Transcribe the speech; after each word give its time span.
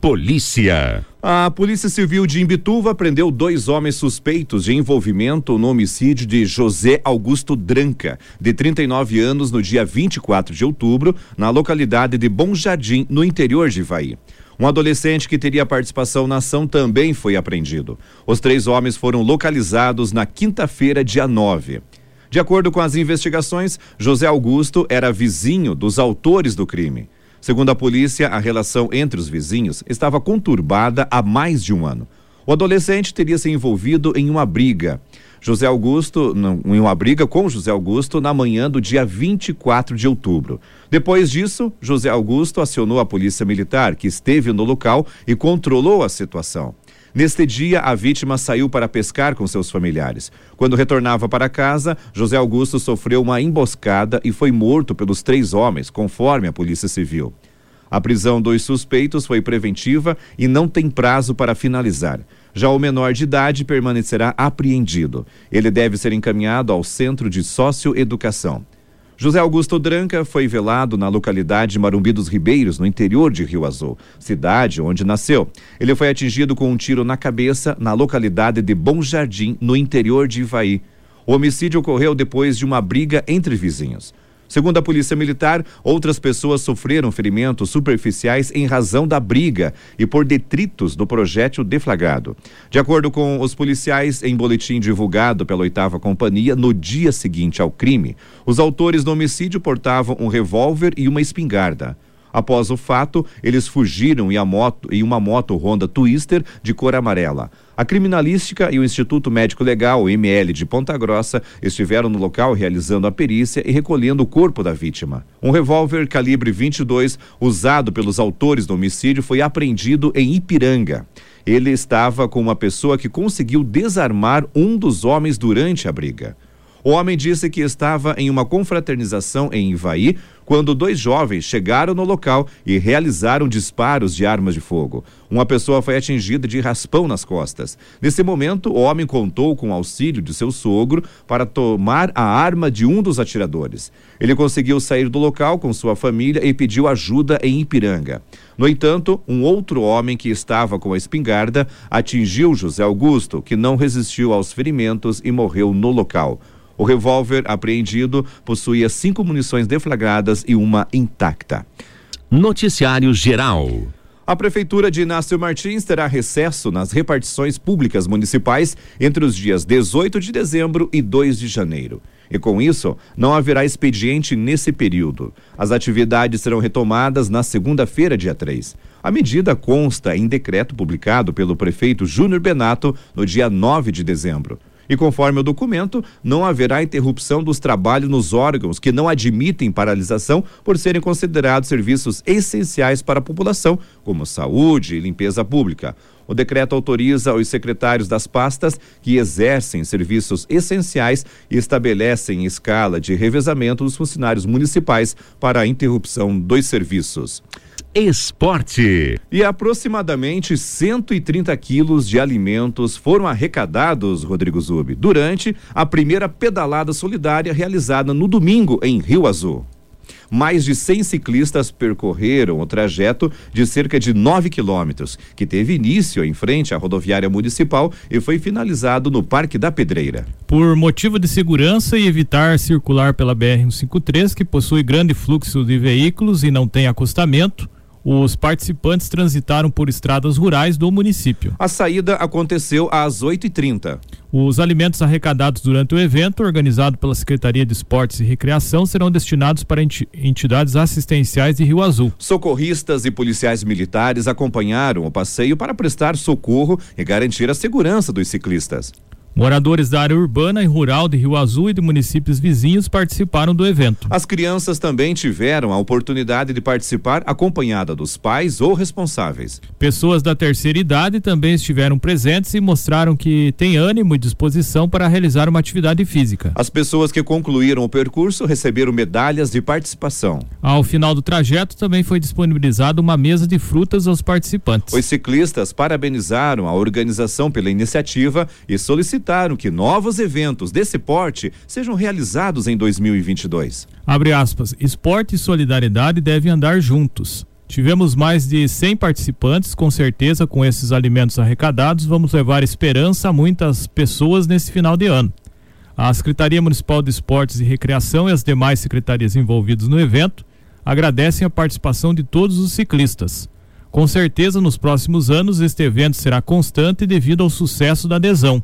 Polícia. 0.00 1.04
A 1.22 1.50
Polícia 1.50 1.90
Civil 1.90 2.26
de 2.26 2.40
Imbituva 2.40 2.94
prendeu 2.94 3.30
dois 3.30 3.68
homens 3.68 3.96
suspeitos 3.96 4.64
de 4.64 4.72
envolvimento 4.72 5.58
no 5.58 5.68
homicídio 5.68 6.26
de 6.26 6.46
José 6.46 7.02
Augusto 7.04 7.54
Dranca, 7.54 8.18
de 8.40 8.54
39 8.54 9.20
anos, 9.20 9.52
no 9.52 9.60
dia 9.60 9.84
24 9.84 10.54
de 10.54 10.64
outubro, 10.64 11.14
na 11.36 11.50
localidade 11.50 12.16
de 12.16 12.30
Bom 12.30 12.54
Jardim, 12.54 13.06
no 13.10 13.22
interior 13.22 13.68
de 13.68 13.80
Ivaí. 13.80 14.16
Um 14.58 14.66
adolescente 14.66 15.28
que 15.28 15.38
teria 15.38 15.66
participação 15.66 16.26
na 16.26 16.36
ação 16.36 16.66
também 16.66 17.12
foi 17.12 17.36
apreendido. 17.36 17.98
Os 18.26 18.40
três 18.40 18.66
homens 18.66 18.96
foram 18.96 19.20
localizados 19.20 20.12
na 20.12 20.24
quinta-feira, 20.24 21.04
dia 21.04 21.28
9. 21.28 21.82
De 22.30 22.40
acordo 22.40 22.70
com 22.70 22.80
as 22.80 22.94
investigações, 22.94 23.78
José 23.98 24.26
Augusto 24.26 24.86
era 24.88 25.12
vizinho 25.12 25.74
dos 25.74 25.98
autores 25.98 26.54
do 26.54 26.66
crime. 26.66 27.06
Segundo 27.40 27.70
a 27.70 27.74
polícia, 27.74 28.28
a 28.28 28.38
relação 28.38 28.90
entre 28.92 29.18
os 29.18 29.28
vizinhos 29.28 29.82
estava 29.88 30.20
conturbada 30.20 31.08
há 31.10 31.22
mais 31.22 31.64
de 31.64 31.72
um 31.72 31.86
ano. 31.86 32.06
O 32.46 32.52
adolescente 32.52 33.14
teria 33.14 33.38
se 33.38 33.50
envolvido 33.50 34.12
em 34.14 34.28
uma 34.28 34.44
briga. 34.44 35.00
José 35.40 35.66
Augusto, 35.66 36.34
em 36.66 36.80
uma 36.80 36.94
briga 36.94 37.26
com 37.26 37.48
José 37.48 37.70
Augusto 37.70 38.20
na 38.20 38.34
manhã 38.34 38.70
do 38.70 38.78
dia 38.78 39.06
24 39.06 39.96
de 39.96 40.06
outubro. 40.06 40.60
Depois 40.90 41.30
disso, 41.30 41.72
José 41.80 42.10
Augusto 42.10 42.60
acionou 42.60 43.00
a 43.00 43.06
polícia 43.06 43.46
militar, 43.46 43.96
que 43.96 44.06
esteve 44.06 44.52
no 44.52 44.64
local 44.64 45.06
e 45.26 45.34
controlou 45.34 46.02
a 46.02 46.10
situação. 46.10 46.74
Neste 47.14 47.44
dia, 47.44 47.80
a 47.80 47.94
vítima 47.94 48.38
saiu 48.38 48.68
para 48.68 48.88
pescar 48.88 49.34
com 49.34 49.46
seus 49.46 49.70
familiares. 49.70 50.30
Quando 50.56 50.76
retornava 50.76 51.28
para 51.28 51.48
casa, 51.48 51.96
José 52.12 52.36
Augusto 52.36 52.78
sofreu 52.78 53.20
uma 53.20 53.40
emboscada 53.40 54.20
e 54.24 54.30
foi 54.30 54.52
morto 54.52 54.94
pelos 54.94 55.22
três 55.22 55.52
homens, 55.52 55.90
conforme 55.90 56.46
a 56.46 56.52
Polícia 56.52 56.88
Civil. 56.88 57.34
A 57.90 58.00
prisão 58.00 58.40
dos 58.40 58.62
suspeitos 58.62 59.26
foi 59.26 59.42
preventiva 59.42 60.16
e 60.38 60.46
não 60.46 60.68
tem 60.68 60.88
prazo 60.88 61.34
para 61.34 61.56
finalizar. 61.56 62.20
Já 62.54 62.68
o 62.68 62.78
menor 62.78 63.12
de 63.12 63.24
idade 63.24 63.64
permanecerá 63.64 64.32
apreendido. 64.36 65.26
Ele 65.50 65.70
deve 65.70 65.96
ser 65.96 66.12
encaminhado 66.12 66.72
ao 66.72 66.84
Centro 66.84 67.28
de 67.28 67.42
Socioeducação. 67.42 68.64
José 69.22 69.38
Augusto 69.38 69.78
Dranca 69.78 70.24
foi 70.24 70.48
velado 70.48 70.96
na 70.96 71.06
localidade 71.06 71.72
de 71.72 71.78
Marumbi 71.78 72.10
dos 72.10 72.26
Ribeiros, 72.26 72.78
no 72.78 72.86
interior 72.86 73.30
de 73.30 73.44
Rio 73.44 73.66
Azul, 73.66 73.98
cidade 74.18 74.80
onde 74.80 75.04
nasceu. 75.04 75.46
Ele 75.78 75.94
foi 75.94 76.08
atingido 76.08 76.56
com 76.56 76.72
um 76.72 76.76
tiro 76.78 77.04
na 77.04 77.18
cabeça 77.18 77.76
na 77.78 77.92
localidade 77.92 78.62
de 78.62 78.74
Bom 78.74 79.02
Jardim, 79.02 79.58
no 79.60 79.76
interior 79.76 80.26
de 80.26 80.40
Ivaí. 80.40 80.80
O 81.26 81.34
homicídio 81.34 81.80
ocorreu 81.80 82.14
depois 82.14 82.56
de 82.56 82.64
uma 82.64 82.80
briga 82.80 83.22
entre 83.28 83.54
vizinhos. 83.56 84.14
Segundo 84.50 84.78
a 84.78 84.82
Polícia 84.82 85.14
Militar, 85.14 85.64
outras 85.84 86.18
pessoas 86.18 86.60
sofreram 86.60 87.12
ferimentos 87.12 87.70
superficiais 87.70 88.50
em 88.52 88.66
razão 88.66 89.06
da 89.06 89.20
briga 89.20 89.72
e 89.96 90.04
por 90.04 90.24
detritos 90.24 90.96
do 90.96 91.06
projétil 91.06 91.62
deflagrado. 91.62 92.36
De 92.68 92.76
acordo 92.76 93.12
com 93.12 93.40
os 93.40 93.54
policiais, 93.54 94.24
em 94.24 94.34
boletim 94.34 94.80
divulgado 94.80 95.46
pela 95.46 95.60
oitava 95.60 96.00
companhia, 96.00 96.56
no 96.56 96.74
dia 96.74 97.12
seguinte 97.12 97.62
ao 97.62 97.70
crime, 97.70 98.16
os 98.44 98.58
autores 98.58 99.04
do 99.04 99.12
homicídio 99.12 99.60
portavam 99.60 100.16
um 100.18 100.26
revólver 100.26 100.94
e 100.96 101.06
uma 101.06 101.20
espingarda. 101.20 101.96
Após 102.32 102.70
o 102.70 102.76
fato, 102.76 103.24
eles 103.42 103.66
fugiram 103.66 104.30
em, 104.30 104.44
moto, 104.44 104.88
em 104.92 105.02
uma 105.02 105.18
moto 105.18 105.56
Honda 105.56 105.88
Twister 105.88 106.44
de 106.62 106.72
cor 106.72 106.94
amarela. 106.94 107.50
A 107.76 107.84
criminalística 107.84 108.70
e 108.70 108.78
o 108.78 108.84
Instituto 108.84 109.30
Médico 109.30 109.64
Legal, 109.64 110.08
ML 110.08 110.52
de 110.52 110.66
Ponta 110.66 110.96
Grossa, 110.98 111.42
estiveram 111.62 112.08
no 112.10 112.18
local 112.18 112.52
realizando 112.52 113.06
a 113.06 113.12
perícia 113.12 113.62
e 113.66 113.72
recolhendo 113.72 114.22
o 114.22 114.26
corpo 114.26 114.62
da 114.62 114.72
vítima. 114.72 115.24
Um 115.42 115.50
revólver 115.50 116.06
calibre 116.06 116.52
22, 116.52 117.18
usado 117.40 117.90
pelos 117.90 118.18
autores 118.18 118.66
do 118.66 118.74
homicídio, 118.74 119.22
foi 119.22 119.40
apreendido 119.40 120.12
em 120.14 120.34
Ipiranga. 120.34 121.06
Ele 121.46 121.70
estava 121.70 122.28
com 122.28 122.40
uma 122.40 122.54
pessoa 122.54 122.98
que 122.98 123.08
conseguiu 123.08 123.64
desarmar 123.64 124.46
um 124.54 124.76
dos 124.76 125.04
homens 125.04 125.38
durante 125.38 125.88
a 125.88 125.92
briga. 125.92 126.36
O 126.82 126.90
homem 126.90 127.16
disse 127.16 127.50
que 127.50 127.60
estava 127.60 128.14
em 128.16 128.30
uma 128.30 128.44
confraternização 128.44 129.50
em 129.52 129.70
Ivaí 129.72 130.16
quando 130.50 130.74
dois 130.74 130.98
jovens 130.98 131.44
chegaram 131.44 131.94
no 131.94 132.02
local 132.02 132.48
e 132.66 132.76
realizaram 132.76 133.46
disparos 133.46 134.16
de 134.16 134.26
armas 134.26 134.52
de 134.52 134.60
fogo. 134.60 135.04
Uma 135.30 135.46
pessoa 135.46 135.80
foi 135.80 135.96
atingida 135.96 136.48
de 136.48 136.58
raspão 136.58 137.06
nas 137.06 137.24
costas. 137.24 137.78
Nesse 138.02 138.22
momento, 138.24 138.72
o 138.72 138.80
homem 138.80 139.06
contou 139.06 139.54
com 139.54 139.70
o 139.70 139.72
auxílio 139.72 140.20
de 140.20 140.34
seu 140.34 140.50
sogro 140.50 141.04
para 141.24 141.46
tomar 141.46 142.10
a 142.16 142.24
arma 142.24 142.68
de 142.68 142.84
um 142.84 143.00
dos 143.00 143.20
atiradores. 143.20 143.92
Ele 144.18 144.34
conseguiu 144.34 144.80
sair 144.80 145.08
do 145.08 145.20
local 145.20 145.56
com 145.56 145.72
sua 145.72 145.94
família 145.94 146.44
e 146.44 146.52
pediu 146.52 146.88
ajuda 146.88 147.38
em 147.44 147.60
Ipiranga. 147.60 148.20
No 148.58 148.66
entanto, 148.66 149.20
um 149.28 149.42
outro 149.44 149.82
homem 149.82 150.16
que 150.16 150.30
estava 150.30 150.80
com 150.80 150.92
a 150.92 150.96
espingarda 150.96 151.68
atingiu 151.88 152.56
José 152.56 152.82
Augusto, 152.82 153.40
que 153.40 153.54
não 153.54 153.76
resistiu 153.76 154.32
aos 154.32 154.52
ferimentos 154.52 155.22
e 155.24 155.30
morreu 155.30 155.72
no 155.72 155.92
local. 155.92 156.40
O 156.80 156.84
revólver 156.84 157.42
apreendido 157.44 158.24
possuía 158.42 158.88
cinco 158.88 159.22
munições 159.22 159.66
deflagradas 159.66 160.42
e 160.48 160.54
uma 160.54 160.88
intacta. 160.94 161.66
Noticiário 162.30 163.12
Geral. 163.12 163.68
A 164.26 164.34
Prefeitura 164.34 164.90
de 164.90 165.02
Inácio 165.02 165.38
Martins 165.38 165.84
terá 165.84 166.06
recesso 166.06 166.70
nas 166.70 166.90
repartições 166.90 167.58
públicas 167.58 168.06
municipais 168.06 168.78
entre 168.98 169.22
os 169.22 169.36
dias 169.36 169.66
18 169.66 170.18
de 170.20 170.32
dezembro 170.32 170.88
e 170.90 171.02
2 171.02 171.38
de 171.38 171.48
janeiro. 171.48 172.00
E 172.30 172.38
com 172.38 172.62
isso, 172.62 172.96
não 173.14 173.34
haverá 173.34 173.62
expediente 173.62 174.34
nesse 174.34 174.72
período. 174.72 175.34
As 175.58 175.72
atividades 175.72 176.40
serão 176.40 176.60
retomadas 176.60 177.28
na 177.28 177.42
segunda-feira, 177.42 178.16
dia 178.16 178.34
3. 178.34 178.74
A 179.02 179.10
medida 179.10 179.54
consta 179.54 180.16
em 180.16 180.26
decreto 180.26 180.74
publicado 180.74 181.34
pelo 181.34 181.54
prefeito 181.54 182.06
Júnior 182.06 182.40
Benato 182.40 182.96
no 183.14 183.26
dia 183.26 183.50
9 183.50 183.92
de 183.92 184.02
dezembro. 184.02 184.58
E 184.90 184.96
conforme 184.96 185.38
o 185.38 185.42
documento, 185.44 186.04
não 186.20 186.44
haverá 186.44 186.82
interrupção 186.82 187.44
dos 187.44 187.60
trabalhos 187.60 188.10
nos 188.10 188.32
órgãos 188.32 188.80
que 188.80 188.90
não 188.90 189.08
admitem 189.08 189.70
paralisação 189.70 190.42
por 190.64 190.76
serem 190.76 191.00
considerados 191.00 191.68
serviços 191.68 192.24
essenciais 192.26 193.00
para 193.00 193.20
a 193.20 193.22
população, 193.22 193.78
como 194.02 194.26
saúde 194.26 194.96
e 194.96 195.00
limpeza 195.00 195.44
pública. 195.44 195.94
O 196.26 196.34
decreto 196.34 196.74
autoriza 196.74 197.32
os 197.32 197.46
secretários 197.46 198.08
das 198.08 198.26
pastas 198.26 198.80
que 199.00 199.16
exercem 199.16 199.84
serviços 199.84 200.44
essenciais 200.50 201.24
e 201.48 201.56
estabelecem 201.56 202.44
escala 202.44 203.00
de 203.00 203.14
revezamento 203.14 203.84
dos 203.84 203.94
funcionários 203.94 204.44
municipais 204.44 205.14
para 205.38 205.60
a 205.60 205.66
interrupção 205.68 206.36
dos 206.36 206.66
serviços. 206.66 207.44
Esporte. 207.92 209.18
E 209.32 209.42
aproximadamente 209.42 210.56
130 210.56 211.56
quilos 211.56 212.08
de 212.08 212.20
alimentos 212.20 212.96
foram 212.96 213.26
arrecadados, 213.26 214.22
Rodrigo 214.22 214.60
Zubi, 214.60 214.94
durante 214.94 215.56
a 215.74 215.84
primeira 215.84 216.28
pedalada 216.28 216.92
solidária 216.92 217.52
realizada 217.52 218.14
no 218.14 218.28
domingo 218.28 218.78
em 218.84 219.00
Rio 219.00 219.26
Azul. 219.26 219.66
Mais 220.30 220.64
de 220.64 220.72
100 220.72 221.02
ciclistas 221.02 221.72
percorreram 221.72 222.60
o 222.60 222.66
trajeto 222.66 223.30
de 223.52 223.66
cerca 223.66 223.98
de 223.98 224.14
9 224.14 224.50
quilômetros, 224.50 225.18
que 225.34 225.44
teve 225.44 225.74
início 225.74 226.24
em 226.24 226.32
frente 226.32 226.72
à 226.72 226.78
rodoviária 226.78 227.28
municipal 227.28 227.92
e 228.08 228.20
foi 228.20 228.38
finalizado 228.38 229.10
no 229.10 229.20
Parque 229.20 229.58
da 229.58 229.72
Pedreira. 229.72 230.24
Por 230.46 230.76
motivo 230.76 231.18
de 231.18 231.26
segurança 231.26 231.98
e 231.98 232.06
evitar 232.06 232.56
circular 232.56 233.14
pela 233.14 233.34
BR-153, 233.34 234.32
que 234.32 234.44
possui 234.44 234.84
grande 234.84 235.12
fluxo 235.12 235.64
de 235.64 235.76
veículos 235.76 236.44
e 236.44 236.52
não 236.52 236.68
tem 236.68 236.86
acostamento, 236.86 237.68
os 238.04 238.36
participantes 238.36 239.08
transitaram 239.08 239.70
por 239.70 239.88
estradas 239.88 240.36
rurais 240.36 240.76
do 240.76 240.90
município. 240.90 241.54
A 241.58 241.68
saída 241.68 242.14
aconteceu 242.16 242.88
às 242.92 243.22
8h30. 243.22 243.98
Os 244.32 244.60
alimentos 244.60 245.02
arrecadados 245.02 245.60
durante 245.60 245.94
o 245.94 245.98
evento, 245.98 246.42
organizado 246.42 246.96
pela 246.96 247.14
Secretaria 247.14 247.66
de 247.66 247.72
Esportes 247.72 248.20
e 248.20 248.24
Recreação, 248.24 248.86
serão 248.86 249.10
destinados 249.10 249.64
para 249.64 249.82
entidades 249.82 250.76
assistenciais 250.76 251.56
de 251.56 251.64
Rio 251.64 251.82
Azul. 251.82 252.12
Socorristas 252.16 253.04
e 253.04 253.10
policiais 253.10 253.64
militares 253.64 254.28
acompanharam 254.28 255.04
o 255.04 255.10
passeio 255.10 255.56
para 255.56 255.74
prestar 255.74 256.16
socorro 256.16 256.78
e 256.96 257.02
garantir 257.02 257.50
a 257.50 257.54
segurança 257.54 258.12
dos 258.12 258.28
ciclistas. 258.28 258.92
Moradores 259.40 259.88
da 259.88 260.02
área 260.02 260.14
urbana 260.14 260.62
e 260.62 260.66
rural 260.66 261.08
de 261.08 261.16
Rio 261.16 261.34
Azul 261.34 261.70
e 261.70 261.72
de 261.72 261.80
municípios 261.80 262.38
vizinhos 262.38 262.88
participaram 262.88 263.54
do 263.54 263.66
evento. 263.66 264.06
As 264.10 264.26
crianças 264.26 264.78
também 264.78 265.14
tiveram 265.14 265.72
a 265.72 265.78
oportunidade 265.78 266.52
de 266.52 266.60
participar 266.60 267.22
acompanhada 267.24 267.96
dos 267.96 268.18
pais 268.18 268.60
ou 268.60 268.74
responsáveis. 268.74 269.58
Pessoas 269.78 270.22
da 270.22 270.34
terceira 270.34 270.78
idade 270.78 271.20
também 271.20 271.54
estiveram 271.54 271.98
presentes 271.98 272.52
e 272.52 272.60
mostraram 272.60 273.16
que 273.16 273.54
têm 273.56 273.78
ânimo 273.78 274.14
e 274.14 274.18
disposição 274.18 274.86
para 274.86 275.08
realizar 275.08 275.48
uma 275.48 275.60
atividade 275.60 276.04
física. 276.04 276.52
As 276.54 276.68
pessoas 276.68 277.10
que 277.10 277.22
concluíram 277.22 277.82
o 277.82 277.88
percurso 277.88 278.44
receberam 278.44 278.92
medalhas 278.92 279.50
de 279.50 279.62
participação. 279.62 280.40
Ao 280.60 280.82
final 280.84 281.14
do 281.14 281.22
trajeto 281.22 281.78
também 281.78 282.02
foi 282.02 282.20
disponibilizada 282.20 283.00
uma 283.00 283.16
mesa 283.16 283.46
de 283.46 283.58
frutas 283.58 284.06
aos 284.06 284.20
participantes. 284.20 284.92
Os 284.92 285.06
ciclistas 285.06 285.72
parabenizaram 285.72 286.68
a 286.68 286.74
organização 286.74 287.50
pela 287.50 287.70
iniciativa 287.70 288.46
e 288.68 288.76
solicitaram 288.76 289.29
solicitaram 289.30 289.56
que 289.56 289.70
novos 289.70 290.18
eventos 290.18 290.72
desse 290.72 290.98
porte 290.98 291.52
sejam 291.66 291.94
realizados 291.94 292.66
em 292.66 292.76
2022. 292.76 293.86
Abre 294.04 294.32
aspas, 294.32 294.74
esporte 294.80 295.36
e 295.36 295.38
solidariedade 295.38 296.20
devem 296.20 296.50
andar 296.50 296.80
juntos. 296.80 297.46
Tivemos 297.68 298.16
mais 298.16 298.48
de 298.48 298.68
100 298.68 298.96
participantes, 298.96 299.72
com 299.72 299.88
certeza, 299.88 300.48
com 300.48 300.64
esses 300.64 300.90
alimentos 300.90 301.38
arrecadados, 301.38 302.04
vamos 302.04 302.32
levar 302.32 302.64
esperança 302.64 303.28
a 303.28 303.32
muitas 303.32 303.86
pessoas 303.86 304.48
nesse 304.48 304.72
final 304.72 304.96
de 304.96 305.06
ano. 305.06 305.32
A 305.96 306.12
Secretaria 306.12 306.60
Municipal 306.60 307.00
de 307.00 307.10
Esportes 307.10 307.60
e 307.60 307.64
Recreação 307.64 308.28
e 308.28 308.32
as 308.32 308.42
demais 308.42 308.80
secretarias 308.80 309.36
envolvidas 309.36 309.86
no 309.86 310.00
evento 310.00 310.44
agradecem 310.84 311.46
a 311.46 311.50
participação 311.50 312.12
de 312.12 312.24
todos 312.24 312.58
os 312.58 312.72
ciclistas. 312.72 313.48
Com 313.92 314.06
certeza, 314.08 314.60
nos 314.60 314.76
próximos 314.76 315.30
anos, 315.30 315.60
este 315.60 315.84
evento 315.84 316.16
será 316.16 316.42
constante 316.42 317.06
devido 317.06 317.44
ao 317.44 317.50
sucesso 317.50 318.08
da 318.08 318.16
adesão. 318.16 318.62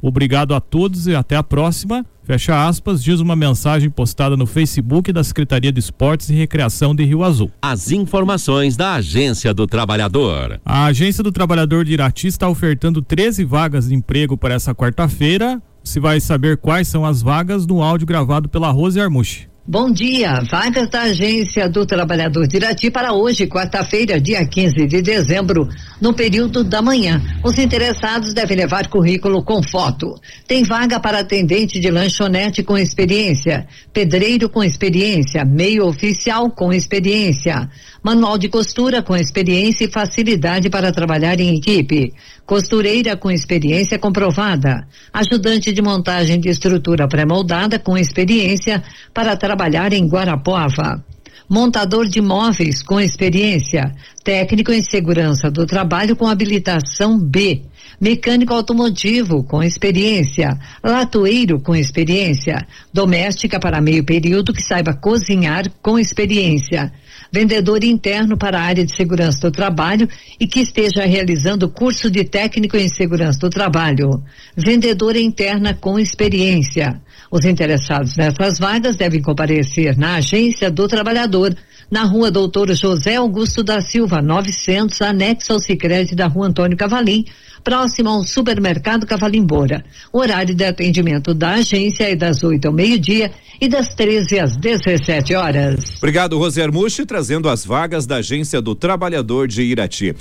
Obrigado 0.00 0.54
a 0.54 0.60
todos 0.60 1.06
e 1.06 1.14
até 1.14 1.36
a 1.36 1.42
próxima. 1.42 2.04
Fecha 2.22 2.66
aspas, 2.66 3.02
diz 3.02 3.20
uma 3.20 3.36
mensagem 3.36 3.88
postada 3.88 4.36
no 4.36 4.46
Facebook 4.46 5.12
da 5.12 5.22
Secretaria 5.22 5.70
de 5.70 5.78
Esportes 5.78 6.28
e 6.28 6.34
Recreação 6.34 6.92
de 6.92 7.04
Rio 7.04 7.22
Azul. 7.22 7.52
As 7.62 7.92
informações 7.92 8.76
da 8.76 8.94
Agência 8.94 9.54
do 9.54 9.64
Trabalhador. 9.64 10.60
A 10.64 10.86
Agência 10.86 11.22
do 11.22 11.30
Trabalhador 11.30 11.84
de 11.84 11.92
Irati 11.92 12.26
está 12.26 12.48
ofertando 12.48 13.00
13 13.00 13.44
vagas 13.44 13.88
de 13.88 13.94
emprego 13.94 14.36
para 14.36 14.54
essa 14.54 14.74
quarta-feira. 14.74 15.62
Se 15.84 16.00
vai 16.00 16.18
saber 16.18 16.56
quais 16.56 16.88
são 16.88 17.04
as 17.04 17.22
vagas 17.22 17.64
no 17.64 17.80
áudio 17.80 18.08
gravado 18.08 18.48
pela 18.48 18.72
Rose 18.72 19.00
Armuche. 19.00 19.46
Bom 19.68 19.90
dia. 19.90 20.40
Vagas 20.48 20.88
da 20.88 21.02
Agência 21.02 21.68
do 21.68 21.84
Trabalhador 21.84 22.46
de 22.46 22.56
Irati 22.56 22.88
para 22.88 23.12
hoje, 23.12 23.48
quarta-feira, 23.48 24.20
dia 24.20 24.46
15 24.46 24.86
de 24.86 25.02
dezembro, 25.02 25.68
no 26.00 26.14
período 26.14 26.62
da 26.62 26.80
manhã. 26.80 27.20
Os 27.42 27.58
interessados 27.58 28.32
devem 28.32 28.58
levar 28.58 28.86
currículo 28.86 29.42
com 29.42 29.60
foto. 29.60 30.14
Tem 30.46 30.62
vaga 30.62 31.00
para 31.00 31.18
atendente 31.18 31.80
de 31.80 31.90
lanchonete 31.90 32.62
com 32.62 32.78
experiência, 32.78 33.66
pedreiro 33.92 34.48
com 34.48 34.62
experiência, 34.62 35.44
meio 35.44 35.84
oficial 35.84 36.48
com 36.48 36.72
experiência, 36.72 37.68
manual 38.04 38.38
de 38.38 38.48
costura 38.48 39.02
com 39.02 39.16
experiência 39.16 39.84
e 39.84 39.90
facilidade 39.90 40.70
para 40.70 40.92
trabalhar 40.92 41.40
em 41.40 41.56
equipe, 41.56 42.12
costureira 42.46 43.16
com 43.16 43.32
experiência 43.32 43.98
comprovada, 43.98 44.86
ajudante 45.12 45.72
de 45.72 45.82
montagem 45.82 46.38
de 46.38 46.50
estrutura 46.50 47.08
pré-moldada 47.08 47.80
com 47.80 47.98
experiência 47.98 48.80
para 49.12 49.36
trabalhar 49.36 49.55
em 49.92 50.06
Guarapuava. 50.06 51.04
Montador 51.48 52.08
de 52.08 52.20
móveis 52.20 52.82
com 52.82 53.00
experiência, 53.00 53.94
técnico 54.24 54.72
em 54.72 54.82
segurança 54.82 55.48
do 55.48 55.64
trabalho 55.64 56.16
com 56.16 56.26
habilitação 56.26 57.18
B, 57.18 57.62
mecânico 58.00 58.52
automotivo 58.52 59.42
com 59.44 59.62
experiência, 59.62 60.58
latoeiro 60.82 61.60
com 61.60 61.74
experiência, 61.74 62.66
doméstica 62.92 63.58
para 63.58 63.80
meio 63.80 64.04
período 64.04 64.52
que 64.52 64.62
saiba 64.62 64.94
cozinhar 64.94 65.70
com 65.82 65.98
experiência, 65.98 66.92
vendedor 67.32 67.82
interno 67.84 68.36
para 68.36 68.58
a 68.58 68.62
área 68.62 68.84
de 68.84 68.94
segurança 68.94 69.40
do 69.40 69.50
trabalho 69.50 70.08
e 70.38 70.46
que 70.46 70.60
esteja 70.60 71.04
realizando 71.04 71.68
curso 71.68 72.10
de 72.10 72.24
técnico 72.24 72.76
em 72.76 72.88
segurança 72.88 73.38
do 73.38 73.50
trabalho, 73.50 74.22
vendedora 74.56 75.18
interna 75.18 75.74
com 75.74 75.98
experiência. 75.98 77.00
Os 77.30 77.44
interessados 77.44 78.16
nessas 78.16 78.58
vagas 78.58 78.96
devem 78.96 79.20
comparecer 79.20 79.96
na 79.96 80.16
agência 80.16 80.70
do 80.70 80.86
trabalhador 80.86 81.54
na 81.90 82.04
rua 82.04 82.30
Doutor 82.30 82.74
José 82.74 83.16
Augusto 83.16 83.62
da 83.62 83.80
Silva, 83.80 84.20
900, 84.20 85.00
anexo 85.02 85.52
ao 85.52 85.58
Sicredi 85.58 86.14
da 86.14 86.26
rua 86.26 86.48
Antônio 86.48 86.76
Cavalim, 86.76 87.24
próximo 87.62 88.08
ao 88.08 88.24
supermercado 88.24 89.06
Cavalimbora. 89.06 89.84
O 90.12 90.18
horário 90.18 90.54
de 90.54 90.64
atendimento 90.64 91.32
da 91.34 91.54
agência 91.54 92.04
é 92.04 92.16
das 92.16 92.42
8 92.42 92.66
ao 92.66 92.72
meio-dia 92.72 93.30
e 93.60 93.68
das 93.68 93.94
13 93.94 94.38
às 94.38 94.56
17 94.56 95.34
horas. 95.34 95.96
Obrigado, 95.98 96.38
Rosier 96.38 96.72
Muxi, 96.72 97.06
trazendo 97.06 97.48
as 97.48 97.64
vagas 97.64 98.06
da 98.06 98.16
Agência 98.16 98.60
do 98.60 98.74
Trabalhador 98.74 99.48
de 99.48 99.62
Irati. 99.62 100.14